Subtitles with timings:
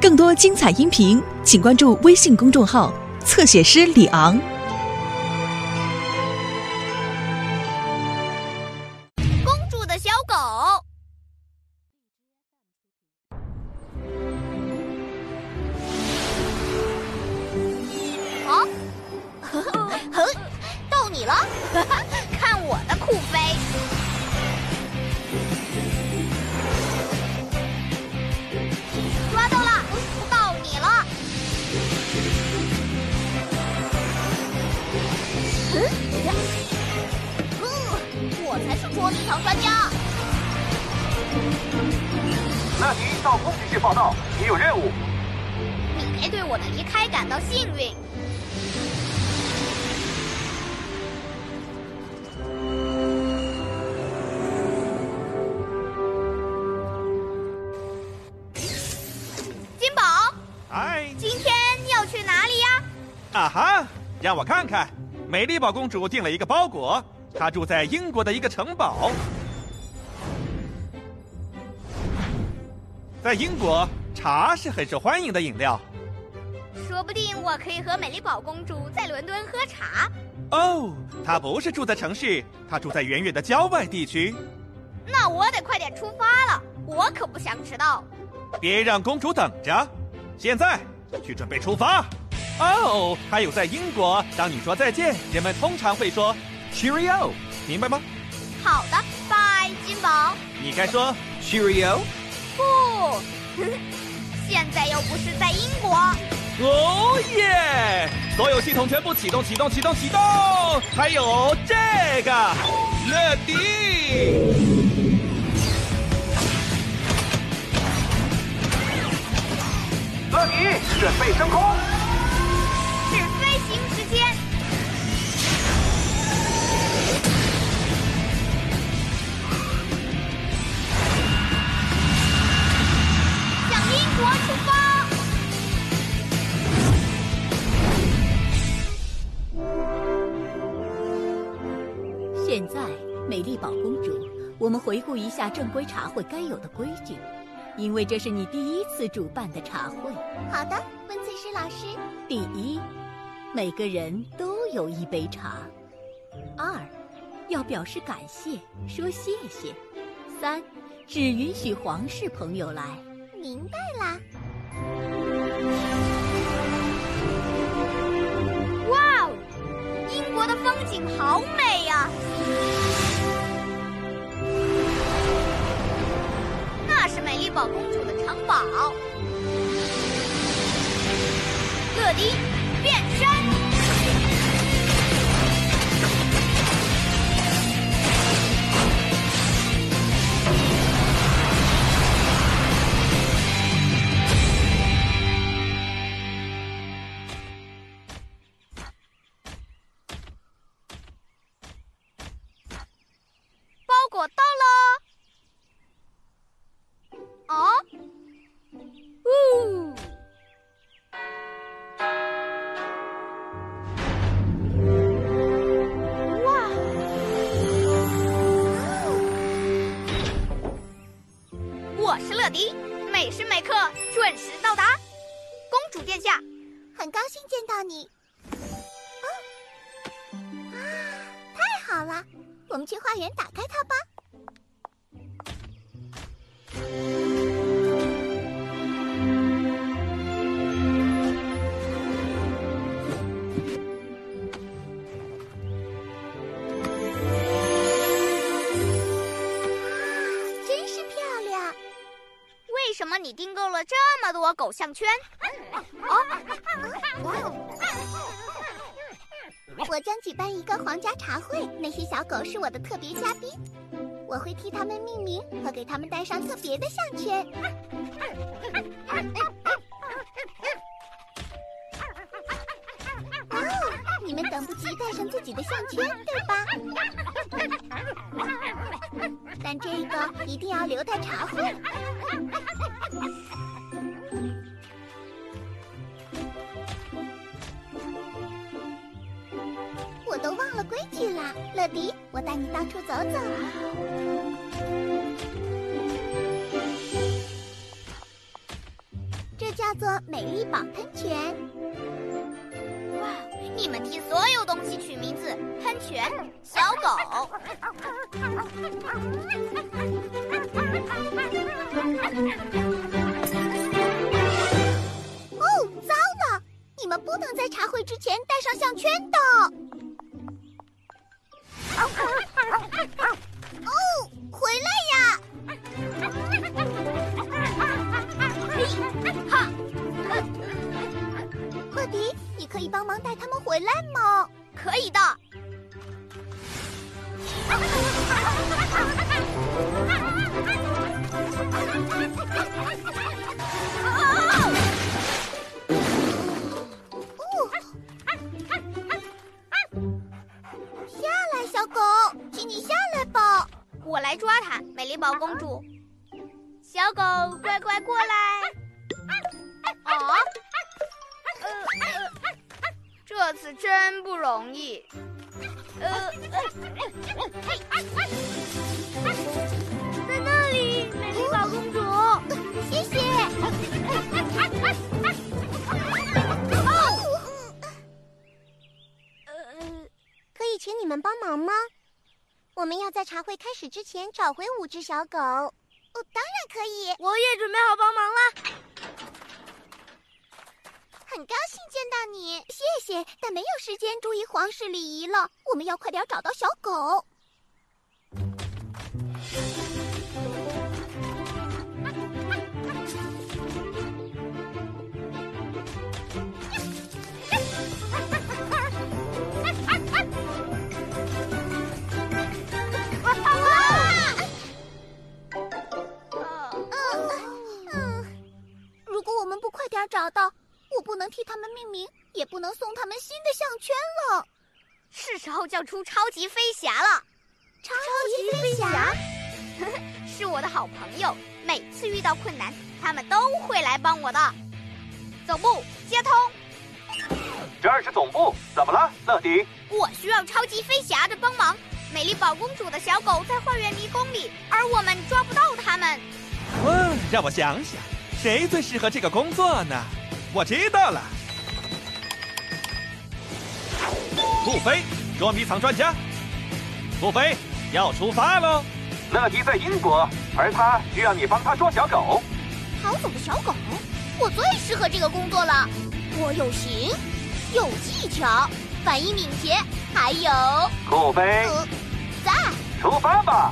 [0.00, 2.92] 更多精彩音频，请关注微信公众号
[3.24, 4.38] “侧写师李昂”。
[9.42, 10.34] 公主的小狗。
[18.46, 18.68] 哦，
[19.40, 20.26] 呵呵，呵，
[20.90, 21.34] 逗你了，
[22.38, 24.03] 看我的酷飞！
[38.94, 39.90] 捉迷藏专家。
[42.80, 44.92] 乐迪到空军去报道，你有任务。
[45.96, 47.92] 你该对我的离开感到幸运。
[59.78, 60.02] 金宝，
[60.70, 61.52] 哎，今天
[61.92, 62.82] 要去哪里呀？
[63.32, 63.86] 啊哈，
[64.20, 64.88] 让我看看，
[65.28, 67.04] 美丽宝公主订了一个包裹，
[67.36, 69.10] 她住在英国的一个城堡。
[73.22, 75.80] 在英国，茶是很受欢迎的饮料。
[76.86, 80.10] 说不定我可以和美丽宝公主在伦敦喝茶。
[80.50, 80.92] 哦，
[81.24, 84.34] 她不是住在城市，她住在远远的郊外地区。
[85.06, 88.04] 那我得快点出发了，我可不想迟到。
[88.60, 89.88] 别让公主等着，
[90.38, 90.78] 现在
[91.24, 92.04] 去准备出发。
[92.60, 96.34] 哦，还有在英国，当你说再见，人们通常会说
[96.74, 97.30] “cheerio”，
[97.66, 98.00] 明白吗？
[98.62, 98.96] 好的，
[99.28, 100.34] 拜，金宝。
[100.62, 101.98] 你该说 “cheerio”。
[102.56, 103.20] 不，
[104.48, 105.96] 现在又不是在英国。
[106.60, 108.08] 哦耶！
[108.36, 110.20] 所有系统全部启动，启动，启动，启动！
[110.96, 111.74] 还有这
[112.22, 112.30] 个，
[113.08, 113.54] 乐迪。
[120.30, 120.54] 乐迪，
[121.00, 121.93] 准备升空。
[145.16, 147.16] 一下正规茶会该有的规矩，
[147.76, 150.12] 因为这是你第一次主办的茶会。
[150.50, 151.86] 好的，温翠诗老师。
[152.28, 152.80] 第一，
[153.52, 155.50] 每个人都有一杯茶；
[156.56, 156.80] 二，
[157.48, 158.58] 要表示感谢，
[158.88, 159.72] 说谢谢；
[160.40, 160.62] 三，
[161.06, 162.82] 只允许皇室朋友来。
[163.40, 164.18] 明白啦。
[168.90, 169.30] 哇哦，
[170.14, 171.63] 英国的风景好美
[227.88, 228.10] 你。
[229.22, 229.26] 啊，
[230.72, 230.78] 啊，
[231.54, 232.24] 太好了。
[232.68, 233.94] 我们去花园打开它吧。
[250.66, 251.72] 真是漂亮！
[252.68, 255.08] 为什么你订购了这么多狗项圈？
[256.02, 256.12] 哦，
[259.76, 263.50] 我将举办一个皇家茶会，那些小狗是我的特别嘉宾，
[264.26, 267.46] 我会替它们命名和给它们戴上特别的项圈。
[273.50, 273.58] 哦，
[274.24, 276.66] 你们等不及戴上自己的项圈，对吧？
[279.62, 281.74] 但这个一定要留在茶会。
[290.74, 293.38] 忘了规矩啦，乐迪，我带你到处走走。
[299.56, 301.30] 这叫做美丽宝喷泉。
[303.20, 303.28] 哇，
[303.76, 306.28] 你们替所有东西取名字：喷泉、
[306.64, 307.08] 小狗。
[315.60, 316.14] 哦，糟
[316.50, 316.60] 了！
[316.98, 319.38] 你们不能在茶会之前戴上项圈的。
[323.86, 323.90] 哦，
[324.50, 325.16] 回来呀！
[329.50, 329.52] 哈，
[331.92, 334.48] 乐迪，你可以帮忙带他们回来吗？
[334.74, 335.20] 可以的。
[355.58, 355.82] 住。
[356.82, 357.22] 小狗，
[357.62, 358.62] 乖乖过来。
[360.04, 360.10] 哦，
[361.60, 361.66] 呃
[362.00, 362.06] 呃，
[363.24, 365.04] 这次真不容易。
[366.00, 366.30] 呃，
[370.28, 371.98] 在那里，美丽宝公主，
[372.90, 373.18] 谢谢。
[376.76, 376.90] 哦，
[379.46, 379.52] 呃，
[380.52, 381.72] 可以请你们帮忙吗？
[382.74, 385.38] 我们要在茶会开始之前找回五只小狗。
[385.38, 385.72] 哦，
[386.32, 388.38] 当然可以，我也准备好帮忙了。
[391.26, 395.50] 很高兴见到你，谢谢，但没有时间注意皇室礼仪了。
[395.72, 397.26] 我们要快点找到小狗。
[423.54, 423.94] 项圈
[424.32, 424.46] 了。
[425.12, 427.22] 是时候叫出超级飞侠了。
[427.82, 427.94] 超
[428.36, 429.14] 级飞侠
[430.26, 434.54] 是我的好朋友，每次遇到困难，他们都会来帮我的。
[435.46, 436.32] 总部接通，
[437.80, 439.64] 这儿是总部，怎么了，乐迪？
[439.88, 441.76] 我需要超级飞侠的帮忙。
[442.12, 446.18] 美丽宝公主的小狗在花园迷宫里，而我们抓不到它们。
[446.86, 448.00] 嗯，让我想想，
[448.42, 450.02] 谁最适合这个工作呢？
[450.54, 451.20] 我知道了，
[454.64, 455.02] 杜飞，
[455.38, 456.14] 捉迷藏专家。
[457.20, 457.54] 杜飞
[457.92, 458.82] 要出发喽！
[459.30, 460.26] 乐迪在英国，
[460.56, 462.42] 而他需要你帮他捉小狗。
[463.02, 463.74] 逃走的小狗，
[464.38, 465.86] 我最适合这个工作了。
[466.38, 467.10] 我有型，
[467.74, 468.66] 有技巧，
[469.04, 469.76] 反应敏捷，
[470.14, 470.50] 还有……
[471.08, 471.86] 酷飞，呃，
[472.42, 472.52] 在。
[473.02, 473.70] 出发吧！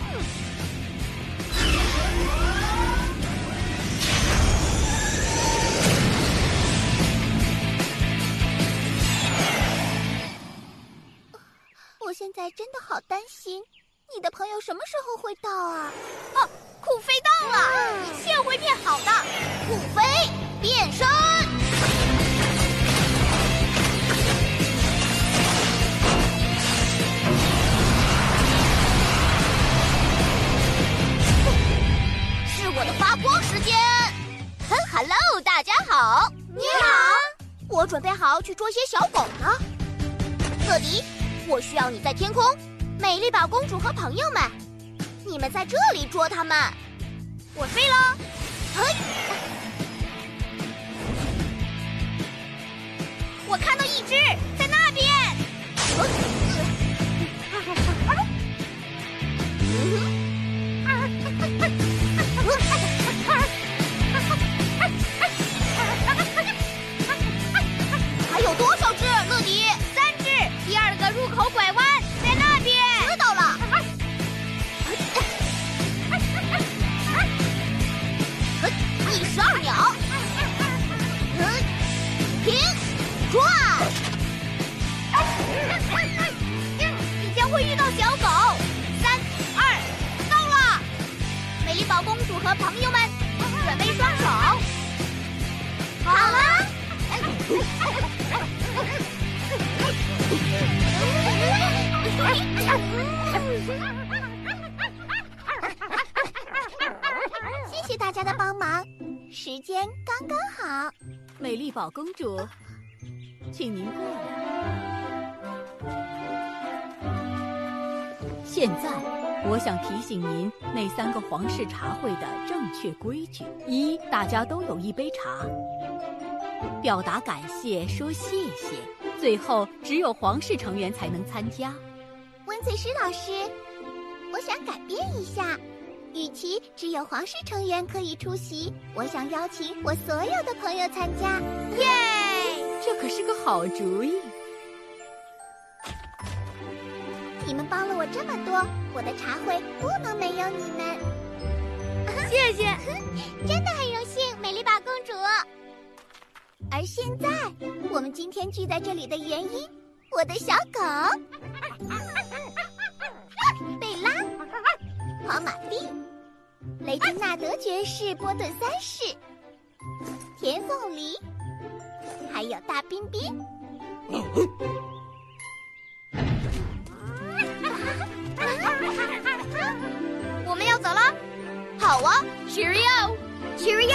[12.12, 13.62] 我现在真的好担心，
[14.14, 15.90] 你的朋友什么时候会到啊？
[16.34, 16.48] 哦，
[16.82, 19.10] 酷飞到了，一切会变好的。
[19.66, 20.02] 酷飞
[20.60, 21.08] 变身，
[32.46, 33.74] 是我的发光时间。
[34.68, 36.31] 哈，Hello，大家好。
[36.54, 37.14] 你好，
[37.70, 39.58] 我准备好去捉些小狗了。
[40.69, 41.02] 乐迪。
[41.46, 42.44] 我需要你在天空，
[43.01, 44.43] 美丽宝公主和朋友们，
[45.27, 46.56] 你们在这里捉他们。
[47.55, 48.17] 我飞了，
[48.75, 48.94] 嘿！
[53.49, 54.15] 我看到一只
[54.56, 56.31] 在那边。
[79.34, 79.72] 十二秒。
[82.44, 82.55] 停，
[83.31, 83.41] 转。
[87.22, 88.29] 你将会遇到小狗。
[89.03, 89.19] 三
[89.56, 89.58] 二，
[90.29, 90.82] 到了！
[91.65, 93.01] 美丽宝公主和朋友们，
[93.65, 94.24] 准备双手。
[96.05, 96.67] 好了。
[109.62, 110.90] 间刚刚好。
[111.38, 112.36] 美丽宝公主，
[113.52, 114.42] 请您过来。
[118.44, 118.90] 现在，
[119.48, 125.46] 我想提醒您那三个皇室茶会的正确规矩：一，大家都有一杯茶；
[126.82, 128.76] 表达感谢，说谢谢。
[129.20, 131.72] 最后，只有皇室成员才能参加。
[132.46, 133.31] 温翠诗老师，
[134.32, 135.56] 我想改变一下，
[136.14, 141.40] 与其只有皇室成员可以出席，我想邀请我所有的朋友参加。
[141.78, 141.86] 耶！
[142.84, 144.20] 这可是个好主意。
[147.46, 148.64] 你们帮了我这么多，
[148.94, 150.98] 我的茶会不能没有你们。
[152.28, 152.64] 谢谢，
[153.46, 155.12] 真的很荣幸，美丽宝公主。
[156.70, 157.28] 而现在，
[157.90, 159.69] 我们今天聚在这里的原因，
[160.10, 160.81] 我的小狗
[167.62, 169.14] 爵士、波顿三世、
[170.40, 171.16] 田凤梨，
[172.32, 173.20] 还有大彬彬。
[180.44, 181.14] 我们要走了，
[181.78, 182.16] 好啊
[182.48, 183.92] ，Cheerio，Cheerio，